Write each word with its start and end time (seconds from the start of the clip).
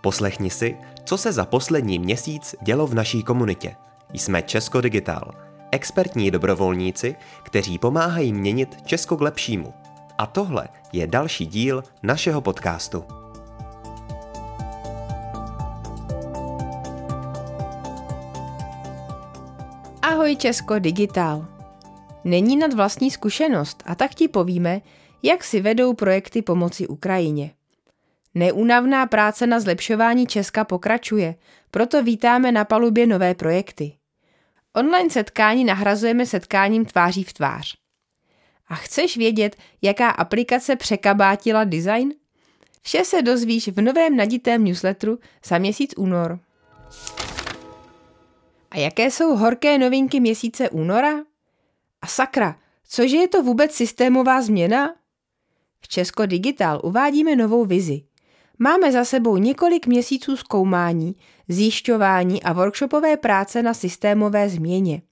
Poslechni 0.00 0.50
si, 0.50 0.76
co 1.04 1.18
se 1.18 1.32
za 1.32 1.44
poslední 1.44 1.98
měsíc 1.98 2.54
dělo 2.62 2.86
v 2.86 2.94
naší 2.94 3.22
komunitě. 3.22 3.76
Jsme 4.12 4.42
Česko 4.42 4.80
Digital, 4.80 5.30
expertní 5.70 6.30
dobrovolníci, 6.30 7.16
kteří 7.42 7.78
pomáhají 7.78 8.32
měnit 8.32 8.76
Česko 8.84 9.16
k 9.16 9.20
lepšímu. 9.20 9.74
A 10.18 10.26
tohle 10.26 10.68
je 10.92 11.06
další 11.06 11.46
díl 11.46 11.84
našeho 12.02 12.40
podcastu. 12.40 13.04
Ahoj 20.02 20.36
Česko 20.36 20.78
Digital. 20.78 21.46
Není 22.24 22.56
nad 22.56 22.72
vlastní 22.72 23.10
zkušenost 23.10 23.82
a 23.86 23.94
tak 23.94 24.14
ti 24.14 24.28
povíme, 24.28 24.80
jak 25.22 25.44
si 25.44 25.60
vedou 25.60 25.94
projekty 25.94 26.42
pomoci 26.42 26.86
Ukrajině. 26.86 27.50
Neúnavná 28.34 29.06
práce 29.06 29.46
na 29.46 29.60
zlepšování 29.60 30.26
Česka 30.26 30.64
pokračuje, 30.64 31.34
proto 31.70 32.02
vítáme 32.02 32.52
na 32.52 32.64
palubě 32.64 33.06
nové 33.06 33.34
projekty. 33.34 33.96
Online 34.72 35.10
setkání 35.10 35.64
nahrazujeme 35.64 36.26
setkáním 36.26 36.84
tváří 36.84 37.24
v 37.24 37.32
tvář. 37.32 37.76
A 38.68 38.74
chceš 38.74 39.16
vědět, 39.16 39.56
jaká 39.82 40.10
aplikace 40.10 40.76
překabátila 40.76 41.64
design? 41.64 42.12
Vše 42.82 43.04
se 43.04 43.22
dozvíš 43.22 43.68
v 43.68 43.80
novém 43.80 44.16
naditém 44.16 44.64
newsletteru 44.64 45.18
za 45.44 45.58
měsíc 45.58 45.94
únor. 45.96 46.38
A 48.70 48.78
jaké 48.78 49.10
jsou 49.10 49.36
horké 49.36 49.78
novinky 49.78 50.20
měsíce 50.20 50.70
února? 50.70 51.18
A 52.02 52.06
sakra, 52.06 52.56
cože 52.88 53.16
je 53.16 53.28
to 53.28 53.42
vůbec 53.42 53.74
systémová 53.74 54.42
změna? 54.42 54.94
V 55.80 55.88
Česko 55.88 56.26
Digital 56.26 56.80
uvádíme 56.84 57.36
novou 57.36 57.64
vizi. 57.64 58.02
Máme 58.62 58.92
za 58.92 59.04
sebou 59.04 59.36
několik 59.36 59.86
měsíců 59.86 60.36
zkoumání, 60.36 61.16
zjišťování 61.48 62.42
a 62.42 62.52
workshopové 62.52 63.16
práce 63.16 63.62
na 63.62 63.74
systémové 63.74 64.48
změně. 64.48 65.02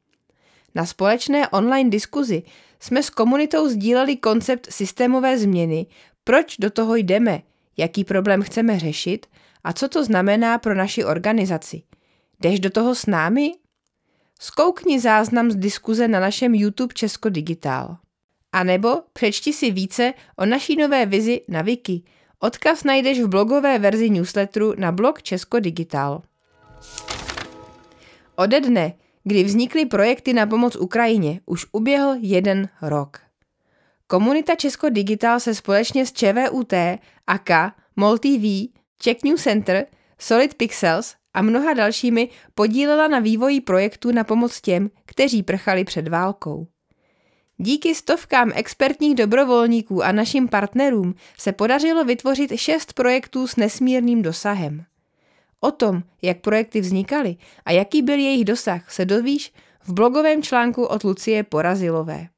Na 0.75 0.87
společné 0.87 1.49
online 1.49 1.91
diskuzi 1.91 2.43
jsme 2.81 3.03
s 3.03 3.11
komunitou 3.11 3.69
sdíleli 3.69 4.17
koncept 4.17 4.73
systémové 4.73 5.39
změny, 5.39 5.87
proč 6.25 6.57
do 6.57 6.71
toho 6.71 6.97
jdeme, 6.97 7.43
jaký 7.77 8.05
problém 8.05 8.43
chceme 8.43 8.79
řešit 8.79 9.27
a 9.65 9.73
co 9.73 9.89
to 9.89 10.05
znamená 10.05 10.59
pro 10.59 10.75
naši 10.75 11.05
organizaci. 11.05 11.83
Jdeš 12.41 12.61
do 12.61 12.71
toho 12.71 12.95
s 12.95 13.07
námi? 13.07 13.53
Zkoukni 14.41 15.01
záznam 15.01 15.51
z 15.51 15.57
diskuze 15.57 16.09
na 16.09 16.21
našem 16.21 16.55
YouTube 16.55 16.95
Česko 16.95 17.29
Digital. 17.29 17.97
A 18.53 18.65
nebo 18.65 19.03
přečti 19.13 19.53
si 19.53 19.71
více 19.71 20.15
o 20.37 20.47
naší 20.47 20.77
nové 20.77 21.07
vizi 21.07 21.41
na 21.49 21.63
Wiki. 21.63 22.03
Odkaz 22.39 22.85
najdeš 22.85 23.27
v 23.27 23.29
blogové 23.29 23.79
verzi 23.79 24.11
newsletteru 24.11 24.75
na 24.79 24.93
blog 24.93 25.23
Česko 25.23 25.61
Digital. 25.61 26.23
Ode 28.37 28.61
dne, 28.61 28.93
kdy 29.25 29.45
vznikly 29.45 29.87
projekty 29.87 30.33
na 30.33 30.47
pomoc 30.47 30.77
Ukrajině, 30.77 31.41
už 31.47 31.67
uběhl 31.73 32.17
jeden 32.21 32.69
rok. 32.83 33.19
Komunita 34.07 34.55
Česko 34.55 34.89
Digital 34.89 35.41
se 35.41 35.55
společně 35.55 36.07
s 36.07 36.13
ČVUT, 36.13 36.73
AK, 37.27 37.51
MolTV, 37.97 38.71
Czech 38.99 39.17
New 39.25 39.37
Center, 39.37 39.87
Solid 40.19 40.55
Pixels 40.55 41.15
a 41.35 41.43
mnoha 41.43 41.73
dalšími 41.73 42.29
podílela 42.55 43.09
na 43.09 43.19
vývoji 43.19 43.61
projektu 43.61 44.13
na 44.13 44.25
pomoc 44.25 44.61
těm, 44.61 44.91
kteří 45.07 45.43
prchali 45.43 45.85
před 45.85 46.09
válkou. 46.09 46.67
Díky 47.61 47.95
stovkám 47.95 48.53
expertních 48.55 49.15
dobrovolníků 49.15 50.05
a 50.05 50.13
našim 50.13 50.49
partnerům 50.49 51.15
se 51.39 51.53
podařilo 51.53 52.05
vytvořit 52.05 52.53
šest 52.57 52.93
projektů 52.93 53.47
s 53.47 53.57
nesmírným 53.57 54.23
dosahem. 54.23 54.85
O 55.61 55.71
tom, 55.71 56.03
jak 56.23 56.41
projekty 56.41 56.81
vznikaly 56.81 57.37
a 57.65 57.73
jaký 57.73 58.03
byl 58.03 58.19
jejich 58.19 58.45
dosah, 58.45 58.93
se 58.93 59.05
dovíš 59.05 59.53
v 59.83 59.93
blogovém 59.93 60.43
článku 60.43 60.85
od 60.85 61.05
Lucie 61.05 61.43
Porazilové. 61.43 62.29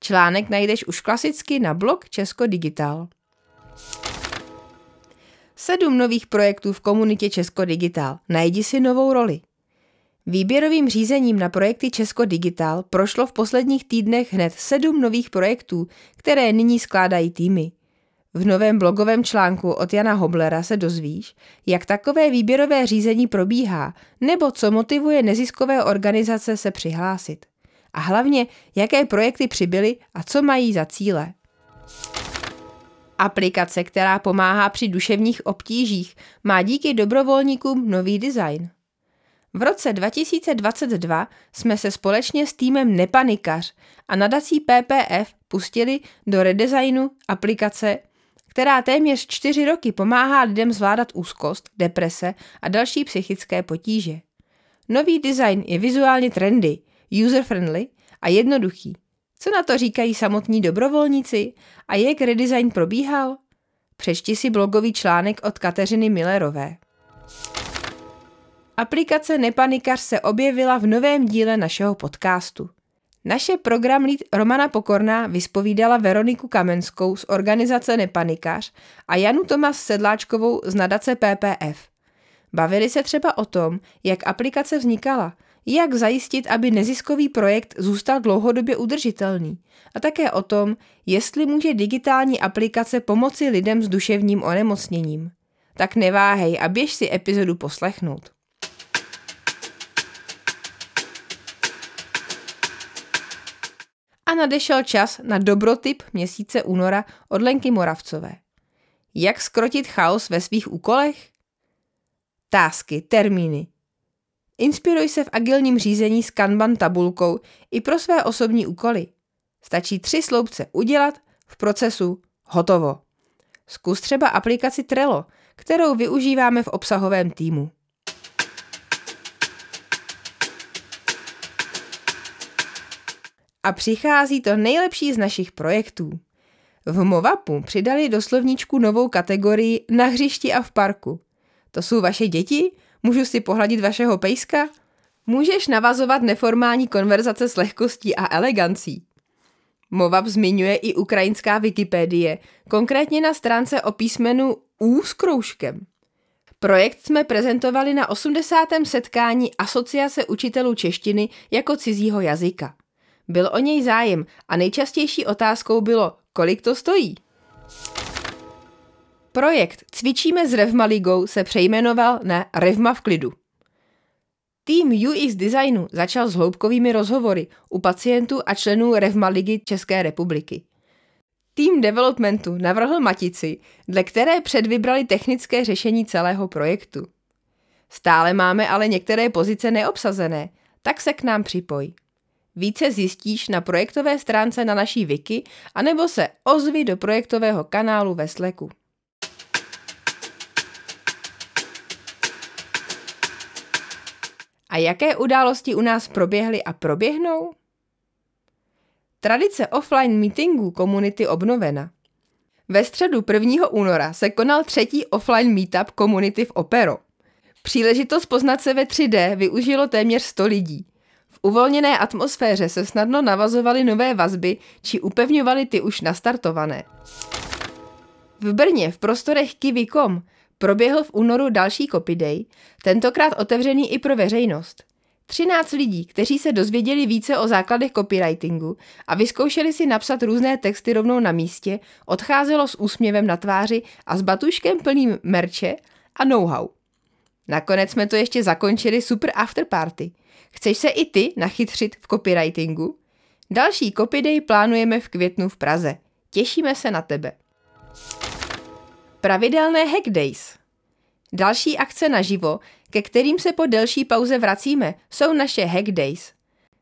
Článek 0.00 0.48
najdeš 0.48 0.86
už 0.86 1.00
klasicky 1.00 1.58
na 1.58 1.74
blog 1.74 2.08
Česko 2.10 2.46
Digital. 2.46 3.08
Sedm 5.56 5.98
nových 5.98 6.26
projektů 6.26 6.72
v 6.72 6.80
komunitě 6.80 7.30
Česko 7.30 7.64
Digital. 7.64 8.18
Najdi 8.28 8.64
si 8.64 8.80
novou 8.80 9.12
roli. 9.12 9.40
Výběrovým 10.30 10.88
řízením 10.88 11.38
na 11.38 11.48
projekty 11.48 11.90
Česko 11.90 12.24
Digital 12.24 12.84
prošlo 12.90 13.26
v 13.26 13.32
posledních 13.32 13.88
týdnech 13.88 14.32
hned 14.32 14.52
sedm 14.52 15.00
nových 15.00 15.30
projektů, 15.30 15.86
které 16.16 16.52
nyní 16.52 16.78
skládají 16.78 17.30
týmy. 17.30 17.72
V 18.34 18.46
novém 18.46 18.78
blogovém 18.78 19.24
článku 19.24 19.72
od 19.72 19.92
Jana 19.92 20.12
Hoblera 20.12 20.62
se 20.62 20.76
dozvíš, 20.76 21.34
jak 21.66 21.86
takové 21.86 22.30
výběrové 22.30 22.86
řízení 22.86 23.26
probíhá, 23.26 23.94
nebo 24.20 24.50
co 24.50 24.70
motivuje 24.70 25.22
neziskové 25.22 25.84
organizace 25.84 26.56
se 26.56 26.70
přihlásit. 26.70 27.46
A 27.92 28.00
hlavně, 28.00 28.46
jaké 28.76 29.04
projekty 29.06 29.48
přibyly 29.48 29.96
a 30.14 30.22
co 30.22 30.42
mají 30.42 30.72
za 30.72 30.86
cíle. 30.86 31.32
Aplikace, 33.18 33.84
která 33.84 34.18
pomáhá 34.18 34.68
při 34.68 34.88
duševních 34.88 35.46
obtížích, 35.46 36.14
má 36.44 36.62
díky 36.62 36.94
dobrovolníkům 36.94 37.90
nový 37.90 38.18
design. 38.18 38.70
V 39.58 39.62
roce 39.62 39.92
2022 39.92 41.28
jsme 41.52 41.76
se 41.76 41.90
společně 41.90 42.46
s 42.46 42.52
týmem 42.52 42.96
Nepanikař 42.96 43.74
a 44.08 44.16
nadací 44.16 44.60
PPF 44.60 45.34
pustili 45.48 46.00
do 46.26 46.42
redesignu 46.42 47.10
aplikace, 47.28 47.98
která 48.46 48.82
téměř 48.82 49.26
čtyři 49.26 49.64
roky 49.64 49.92
pomáhá 49.92 50.42
lidem 50.42 50.72
zvládat 50.72 51.12
úzkost, 51.14 51.70
deprese 51.78 52.34
a 52.62 52.68
další 52.68 53.04
psychické 53.04 53.62
potíže. 53.62 54.20
Nový 54.88 55.18
design 55.18 55.64
je 55.66 55.78
vizuálně 55.78 56.30
trendy, 56.30 56.78
user-friendly 57.10 57.86
a 58.22 58.28
jednoduchý. 58.28 58.96
Co 59.38 59.50
na 59.50 59.62
to 59.62 59.78
říkají 59.78 60.14
samotní 60.14 60.60
dobrovolníci 60.60 61.52
a 61.88 61.96
jak 61.96 62.20
redesign 62.20 62.70
probíhal? 62.70 63.36
Přečti 63.96 64.36
si 64.36 64.50
blogový 64.50 64.92
článek 64.92 65.40
od 65.44 65.58
Kateřiny 65.58 66.10
Millerové. 66.10 66.76
Aplikace 68.78 69.38
Nepanikař 69.38 70.00
se 70.00 70.20
objevila 70.20 70.78
v 70.78 70.86
novém 70.86 71.26
díle 71.26 71.56
našeho 71.56 71.94
podcastu. 71.94 72.70
Naše 73.24 73.56
program 73.56 74.04
lead 74.04 74.20
Romana 74.32 74.68
Pokorná 74.68 75.26
vyspovídala 75.26 75.96
Veroniku 75.96 76.48
Kamenskou 76.48 77.16
z 77.16 77.24
organizace 77.28 77.96
Nepanikař 77.96 78.72
a 79.08 79.16
Janu 79.16 79.44
Tomas 79.44 79.78
Sedláčkovou 79.78 80.60
z 80.64 80.74
nadace 80.74 81.16
PPF. 81.16 81.88
Bavili 82.52 82.90
se 82.90 83.02
třeba 83.02 83.38
o 83.38 83.44
tom, 83.44 83.80
jak 84.04 84.26
aplikace 84.26 84.78
vznikala, 84.78 85.34
jak 85.66 85.94
zajistit, 85.94 86.46
aby 86.46 86.70
neziskový 86.70 87.28
projekt 87.28 87.74
zůstal 87.78 88.20
dlouhodobě 88.20 88.76
udržitelný 88.76 89.58
a 89.94 90.00
také 90.00 90.30
o 90.30 90.42
tom, 90.42 90.76
jestli 91.06 91.46
může 91.46 91.74
digitální 91.74 92.40
aplikace 92.40 93.00
pomoci 93.00 93.48
lidem 93.48 93.82
s 93.82 93.88
duševním 93.88 94.42
onemocněním. 94.42 95.30
Tak 95.76 95.96
neváhej 95.96 96.58
a 96.60 96.68
běž 96.68 96.92
si 96.92 97.12
epizodu 97.12 97.54
poslechnout. 97.54 98.37
A 104.28 104.34
nadešel 104.34 104.82
čas 104.82 105.20
na 105.22 105.38
dobrotyp 105.38 106.02
měsíce 106.12 106.62
února 106.62 107.04
od 107.28 107.42
Lenky 107.42 107.70
Moravcové. 107.70 108.32
Jak 109.14 109.40
skrotit 109.40 109.86
chaos 109.86 110.28
ve 110.28 110.40
svých 110.40 110.72
úkolech? 110.72 111.30
Tásky, 112.48 113.00
termíny. 113.00 113.66
Inspiruj 114.58 115.08
se 115.08 115.24
v 115.24 115.28
agilním 115.32 115.78
řízení 115.78 116.22
s 116.22 116.30
Kanban 116.30 116.76
tabulkou 116.76 117.40
i 117.70 117.80
pro 117.80 117.98
své 117.98 118.24
osobní 118.24 118.66
úkoly. 118.66 119.06
Stačí 119.62 119.98
tři 119.98 120.22
sloupce 120.22 120.66
udělat, 120.72 121.18
v 121.46 121.56
procesu 121.56 122.22
hotovo. 122.44 123.00
Zkus 123.66 124.00
třeba 124.00 124.28
aplikaci 124.28 124.82
Trello, 124.82 125.26
kterou 125.56 125.94
využíváme 125.94 126.62
v 126.62 126.68
obsahovém 126.68 127.30
týmu. 127.30 127.70
A 133.68 133.72
přichází 133.72 134.40
to 134.40 134.56
nejlepší 134.56 135.12
z 135.12 135.18
našich 135.18 135.52
projektů. 135.52 136.10
V 136.86 137.04
Movapu 137.04 137.60
přidali 137.60 138.08
do 138.08 138.22
slovníčku 138.22 138.78
novou 138.78 139.08
kategorii 139.08 139.84
na 139.90 140.04
hřišti 140.06 140.52
a 140.52 140.62
v 140.62 140.70
parku. 140.70 141.20
To 141.70 141.82
jsou 141.82 142.00
vaše 142.00 142.28
děti? 142.28 142.72
Můžu 143.02 143.24
si 143.24 143.40
pohladit 143.40 143.80
vašeho 143.80 144.18
pejska? 144.18 144.68
Můžeš 145.26 145.68
navazovat 145.68 146.22
neformální 146.22 146.88
konverzace 146.88 147.48
s 147.48 147.56
lehkostí 147.56 148.16
a 148.16 148.36
elegancí. 148.36 149.02
Movap 149.90 150.26
zmiňuje 150.26 150.76
i 150.76 150.94
ukrajinská 150.94 151.58
Wikipedie, 151.58 152.38
konkrétně 152.70 153.20
na 153.20 153.34
stránce 153.34 153.82
o 153.82 153.92
písmenu 153.92 154.56
U 154.78 155.02
s 155.02 155.12
kroužkem. 155.12 155.80
Projekt 156.58 157.06
jsme 157.06 157.24
prezentovali 157.24 157.94
na 157.94 158.08
80. 158.08 158.56
setkání 158.84 159.54
Asociace 159.54 160.24
učitelů 160.24 160.74
češtiny 160.74 161.28
jako 161.50 161.76
cizího 161.76 162.20
jazyka. 162.20 162.74
Byl 163.28 163.50
o 163.52 163.58
něj 163.58 163.82
zájem 163.82 164.26
a 164.48 164.56
nejčastější 164.56 165.26
otázkou 165.26 165.80
bylo, 165.80 166.16
kolik 166.32 166.62
to 166.62 166.74
stojí. 166.74 167.14
Projekt 169.32 169.84
Cvičíme 169.90 170.48
s 170.48 170.52
Revma 170.52 170.84
ligou 170.84 171.26
se 171.26 171.44
přejmenoval 171.44 172.20
na 172.22 172.46
Revma 172.54 172.94
v 172.94 173.00
klidu. 173.00 173.32
Tým 174.64 175.08
UX 175.08 175.34
designu 175.34 175.88
začal 175.92 176.28
s 176.28 176.34
hloubkovými 176.34 176.92
rozhovory 176.92 177.46
u 177.68 177.78
pacientů 177.78 178.40
a 178.46 178.54
členů 178.54 178.94
Revma 178.94 179.28
ligy 179.28 179.60
České 179.64 180.02
republiky. 180.02 180.62
Tým 181.54 181.80
developmentu 181.80 182.54
navrhl 182.54 183.00
matici, 183.00 183.58
dle 183.88 184.04
které 184.04 184.40
předvybrali 184.40 185.04
technické 185.04 185.64
řešení 185.64 186.06
celého 186.06 186.48
projektu. 186.48 187.06
Stále 187.88 188.34
máme 188.34 188.68
ale 188.68 188.88
některé 188.88 189.28
pozice 189.28 189.70
neobsazené, 189.70 190.48
tak 190.82 191.00
se 191.00 191.12
k 191.12 191.22
nám 191.22 191.42
připoj. 191.42 191.92
Více 192.58 192.92
zjistíš 192.92 193.48
na 193.48 193.60
projektové 193.60 194.18
stránce 194.18 194.64
na 194.64 194.74
naší 194.74 195.04
wiki, 195.04 195.44
anebo 195.74 196.08
se 196.08 196.28
ozvi 196.44 196.84
do 196.84 196.96
projektového 196.96 197.64
kanálu 197.64 198.14
ve 198.14 198.28
Slacku. 198.28 198.70
A 204.68 204.76
jaké 204.76 205.16
události 205.16 205.74
u 205.74 205.80
nás 205.80 206.08
proběhly 206.08 206.64
a 206.64 206.72
proběhnou? 206.72 207.50
Tradice 209.20 209.66
offline 209.66 210.20
meetingů 210.20 210.70
komunity 210.70 211.26
obnovena. 211.26 211.90
Ve 212.68 212.84
středu 212.84 213.24
1. 213.32 213.68
února 213.68 214.12
se 214.12 214.30
konal 214.30 214.64
třetí 214.64 215.06
offline 215.06 215.54
meetup 215.54 215.90
komunity 215.90 216.44
v 216.44 216.50
Opero. 216.50 216.98
Příležitost 217.62 218.26
poznat 218.26 218.60
se 218.60 218.74
ve 218.74 218.84
3D 218.84 219.36
využilo 219.36 219.88
téměř 219.88 220.22
100 220.22 220.46
lidí. 220.46 220.86
Uvolněné 221.42 221.98
atmosféře 221.98 222.68
se 222.68 222.86
snadno 222.86 223.22
navazovaly 223.22 223.84
nové 223.84 224.14
vazby 224.14 224.56
či 224.82 225.00
upevňovaly 225.00 225.66
ty 225.66 225.80
už 225.80 226.00
nastartované. 226.00 226.84
V 228.40 228.52
Brně 228.52 228.90
v 228.90 228.98
prostorech 228.98 229.54
Kiwi.com 229.54 230.22
proběhl 230.58 231.04
v 231.04 231.10
únoru 231.12 231.50
další 231.50 231.88
Day, 232.14 232.44
tentokrát 232.82 233.32
otevřený 233.38 233.92
i 233.92 233.98
pro 233.98 234.16
veřejnost. 234.16 234.84
13 235.26 235.72
lidí, 235.72 236.04
kteří 236.04 236.38
se 236.38 236.52
dozvěděli 236.52 237.06
více 237.06 237.38
o 237.38 237.48
základech 237.48 237.92
copywritingu 237.92 238.76
a 239.06 239.14
vyzkoušeli 239.14 239.72
si 239.72 239.86
napsat 239.86 240.22
různé 240.22 240.56
texty 240.56 240.92
rovnou 240.92 241.20
na 241.20 241.32
místě, 241.32 241.80
odcházelo 242.06 242.68
s 242.68 242.80
úsměvem 242.80 243.26
na 243.26 243.36
tváři 243.36 243.82
a 244.06 244.16
s 244.16 244.22
batuškem 244.22 244.78
plným 244.78 245.18
merče 245.22 245.76
a 246.16 246.24
know-how. 246.24 246.68
Nakonec 247.48 247.90
jsme 247.90 248.06
to 248.06 248.16
ještě 248.16 248.42
zakončili 248.42 249.02
super 249.02 249.32
afterparty. 249.34 250.12
Chceš 250.58 250.78
se 250.78 250.88
i 250.88 251.04
ty 251.04 251.32
nachytřit 251.36 251.96
v 251.96 252.06
copywritingu? 252.06 252.98
Další 253.50 253.92
Copy 253.92 254.22
Day 254.22 254.40
plánujeme 254.40 255.00
v 255.00 255.08
květnu 255.08 255.48
v 255.48 255.56
Praze. 255.56 255.96
Těšíme 256.30 256.74
se 256.74 256.90
na 256.90 257.02
tebe. 257.02 257.32
Pravidelné 259.20 259.84
Hack 259.84 260.08
Days. 260.08 260.58
Další 261.32 261.78
akce 261.78 262.08
naživo, 262.08 262.60
ke 262.90 263.02
kterým 263.02 263.38
se 263.38 263.52
po 263.52 263.66
delší 263.66 264.04
pauze 264.04 264.38
vracíme, 264.38 264.94
jsou 265.10 265.32
naše 265.32 265.64
Hack 265.64 265.90
Days. 265.90 266.32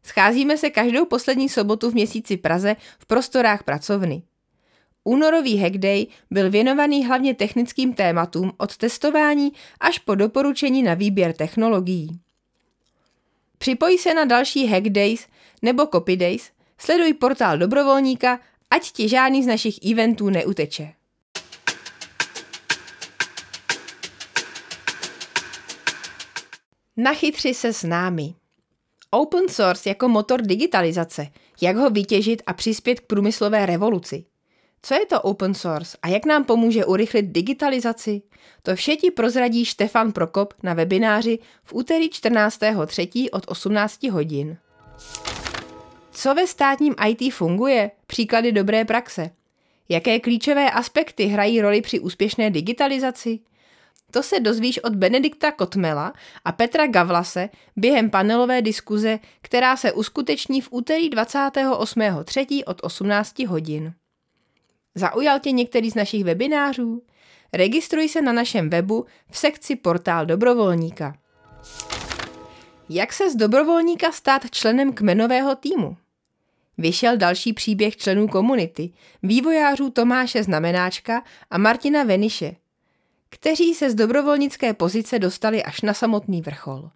Scházíme 0.02 0.58
se 0.58 0.70
každou 0.70 1.04
poslední 1.04 1.48
sobotu 1.48 1.90
v 1.90 1.94
měsíci 1.94 2.36
Praze 2.36 2.76
v 2.98 3.06
prostorách 3.06 3.62
pracovny. 3.62 4.22
Únorový 5.04 5.58
Hack 5.58 5.78
Day 5.78 6.06
byl 6.30 6.50
věnovaný 6.50 7.06
hlavně 7.06 7.34
technickým 7.34 7.94
tématům 7.94 8.52
od 8.58 8.76
testování 8.76 9.52
až 9.80 9.98
po 9.98 10.14
doporučení 10.14 10.82
na 10.82 10.94
výběr 10.94 11.32
technologií. 11.32 12.20
Připoj 13.58 13.98
se 13.98 14.14
na 14.14 14.24
další 14.24 14.66
Hack 14.66 14.88
Days 14.88 15.26
nebo 15.62 15.86
Copy 15.86 16.16
Days, 16.16 16.50
sleduj 16.78 17.12
portál 17.12 17.58
dobrovolníka, 17.58 18.40
ať 18.70 18.92
ti 18.92 19.08
žádný 19.08 19.44
z 19.44 19.46
našich 19.46 19.78
eventů 19.90 20.30
neuteče. 20.30 20.92
Nachytři 26.96 27.54
se 27.54 27.72
s 27.72 27.82
námi. 27.82 28.34
Open 29.10 29.48
source 29.48 29.88
jako 29.88 30.08
motor 30.08 30.42
digitalizace, 30.42 31.28
jak 31.60 31.76
ho 31.76 31.90
vytěžit 31.90 32.42
a 32.46 32.52
přispět 32.52 33.00
k 33.00 33.06
průmyslové 33.06 33.66
revoluci. 33.66 34.24
Co 34.86 34.94
je 34.94 35.06
to 35.06 35.22
open 35.22 35.54
source 35.54 35.98
a 36.02 36.08
jak 36.08 36.26
nám 36.26 36.44
pomůže 36.44 36.84
urychlit 36.84 37.22
digitalizaci? 37.22 38.22
To 38.62 38.76
vše 38.76 38.96
ti 38.96 39.10
prozradí 39.10 39.64
Štefan 39.64 40.12
Prokop 40.12 40.54
na 40.62 40.74
webináři 40.74 41.38
v 41.64 41.74
úterý 41.74 42.08
14.3. 42.08 43.28
od 43.32 43.44
18 43.46 44.02
hodin. 44.02 44.56
Co 46.10 46.34
ve 46.34 46.46
státním 46.46 46.94
IT 47.08 47.34
funguje? 47.34 47.90
Příklady 48.06 48.52
dobré 48.52 48.84
praxe. 48.84 49.30
Jaké 49.88 50.20
klíčové 50.20 50.70
aspekty 50.70 51.24
hrají 51.24 51.60
roli 51.60 51.80
při 51.82 52.00
úspěšné 52.00 52.50
digitalizaci? 52.50 53.38
To 54.10 54.22
se 54.22 54.40
dozvíš 54.40 54.78
od 54.78 54.94
Benedikta 54.94 55.52
Kotmela 55.52 56.12
a 56.44 56.52
Petra 56.52 56.86
Gavlase 56.86 57.48
během 57.76 58.10
panelové 58.10 58.62
diskuze, 58.62 59.18
která 59.42 59.76
se 59.76 59.92
uskuteční 59.92 60.60
v 60.60 60.68
úterý 60.70 61.10
28.3. 61.10 62.62
od 62.66 62.78
18 62.82 63.38
hodin. 63.38 63.94
Zaujal 64.98 65.40
tě 65.40 65.52
některý 65.52 65.90
z 65.90 65.94
našich 65.94 66.24
webinářů? 66.24 67.02
Registruj 67.52 68.08
se 68.08 68.22
na 68.22 68.32
našem 68.32 68.70
webu 68.70 69.06
v 69.30 69.38
sekci 69.38 69.76
Portál 69.76 70.26
dobrovolníka. 70.26 71.18
Jak 72.88 73.12
se 73.12 73.30
z 73.30 73.36
dobrovolníka 73.36 74.12
stát 74.12 74.50
členem 74.50 74.92
kmenového 74.92 75.54
týmu? 75.54 75.96
Vyšel 76.78 77.16
další 77.16 77.52
příběh 77.52 77.96
členů 77.96 78.28
komunity, 78.28 78.90
vývojářů 79.22 79.90
Tomáše 79.90 80.42
Znamenáčka 80.42 81.22
a 81.50 81.58
Martina 81.58 82.04
Veniše, 82.04 82.56
kteří 83.28 83.74
se 83.74 83.90
z 83.90 83.94
dobrovolnické 83.94 84.74
pozice 84.74 85.18
dostali 85.18 85.64
až 85.64 85.80
na 85.80 85.94
samotný 85.94 86.42
vrchol. 86.42 86.90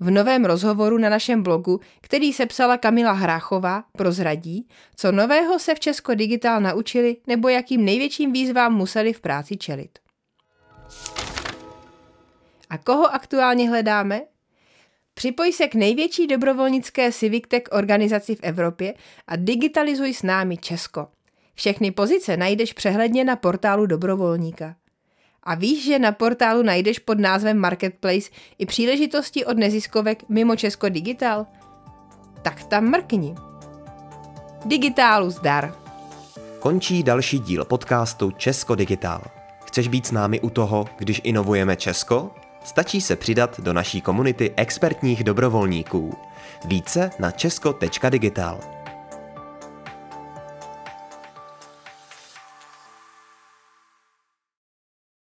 V 0.00 0.10
novém 0.10 0.44
rozhovoru 0.44 0.98
na 0.98 1.08
našem 1.08 1.42
blogu, 1.42 1.80
který 2.00 2.32
sepsala 2.32 2.78
Kamila 2.78 3.12
Hráchová, 3.12 3.84
prozradí, 3.92 4.68
co 4.96 5.12
nového 5.12 5.58
se 5.58 5.74
v 5.74 5.80
Česko 5.80 6.14
Digitál 6.14 6.60
naučili 6.60 7.16
nebo 7.26 7.48
jakým 7.48 7.84
největším 7.84 8.32
výzvám 8.32 8.74
museli 8.74 9.12
v 9.12 9.20
práci 9.20 9.56
čelit. 9.56 9.98
A 12.70 12.78
koho 12.78 13.14
aktuálně 13.14 13.68
hledáme? 13.68 14.22
Připoj 15.14 15.52
se 15.52 15.68
k 15.68 15.74
největší 15.74 16.26
dobrovolnické 16.26 17.12
Civic 17.12 17.44
Tech 17.48 17.62
organizaci 17.70 18.34
v 18.34 18.42
Evropě 18.42 18.94
a 19.26 19.36
digitalizuj 19.36 20.14
s 20.14 20.22
námi 20.22 20.56
Česko. 20.56 21.06
Všechny 21.54 21.90
pozice 21.90 22.36
najdeš 22.36 22.72
přehledně 22.72 23.24
na 23.24 23.36
portálu 23.36 23.86
dobrovolníka. 23.86 24.76
A 25.44 25.54
víš, 25.54 25.84
že 25.84 25.98
na 25.98 26.12
portálu 26.12 26.62
najdeš 26.62 26.98
pod 26.98 27.18
názvem 27.18 27.58
Marketplace 27.58 28.30
i 28.58 28.66
příležitosti 28.66 29.44
od 29.44 29.58
neziskovek 29.58 30.24
mimo 30.28 30.56
Česko 30.56 30.88
Digital? 30.88 31.46
Tak 32.42 32.64
tam 32.64 32.84
mrkni. 32.84 33.34
Digitálu 34.64 35.30
zdar. 35.30 35.74
Končí 36.58 37.02
další 37.02 37.38
díl 37.38 37.64
podcastu 37.64 38.30
Česko 38.30 38.74
Digital. 38.74 39.22
Chceš 39.66 39.88
být 39.88 40.06
s 40.06 40.12
námi 40.12 40.40
u 40.40 40.50
toho, 40.50 40.84
když 40.98 41.20
inovujeme 41.24 41.76
Česko? 41.76 42.30
Stačí 42.64 43.00
se 43.00 43.16
přidat 43.16 43.60
do 43.60 43.72
naší 43.72 44.00
komunity 44.00 44.52
expertních 44.56 45.24
dobrovolníků. 45.24 46.14
Více 46.64 47.10
na 47.18 47.30
česko.digital. 47.30 48.83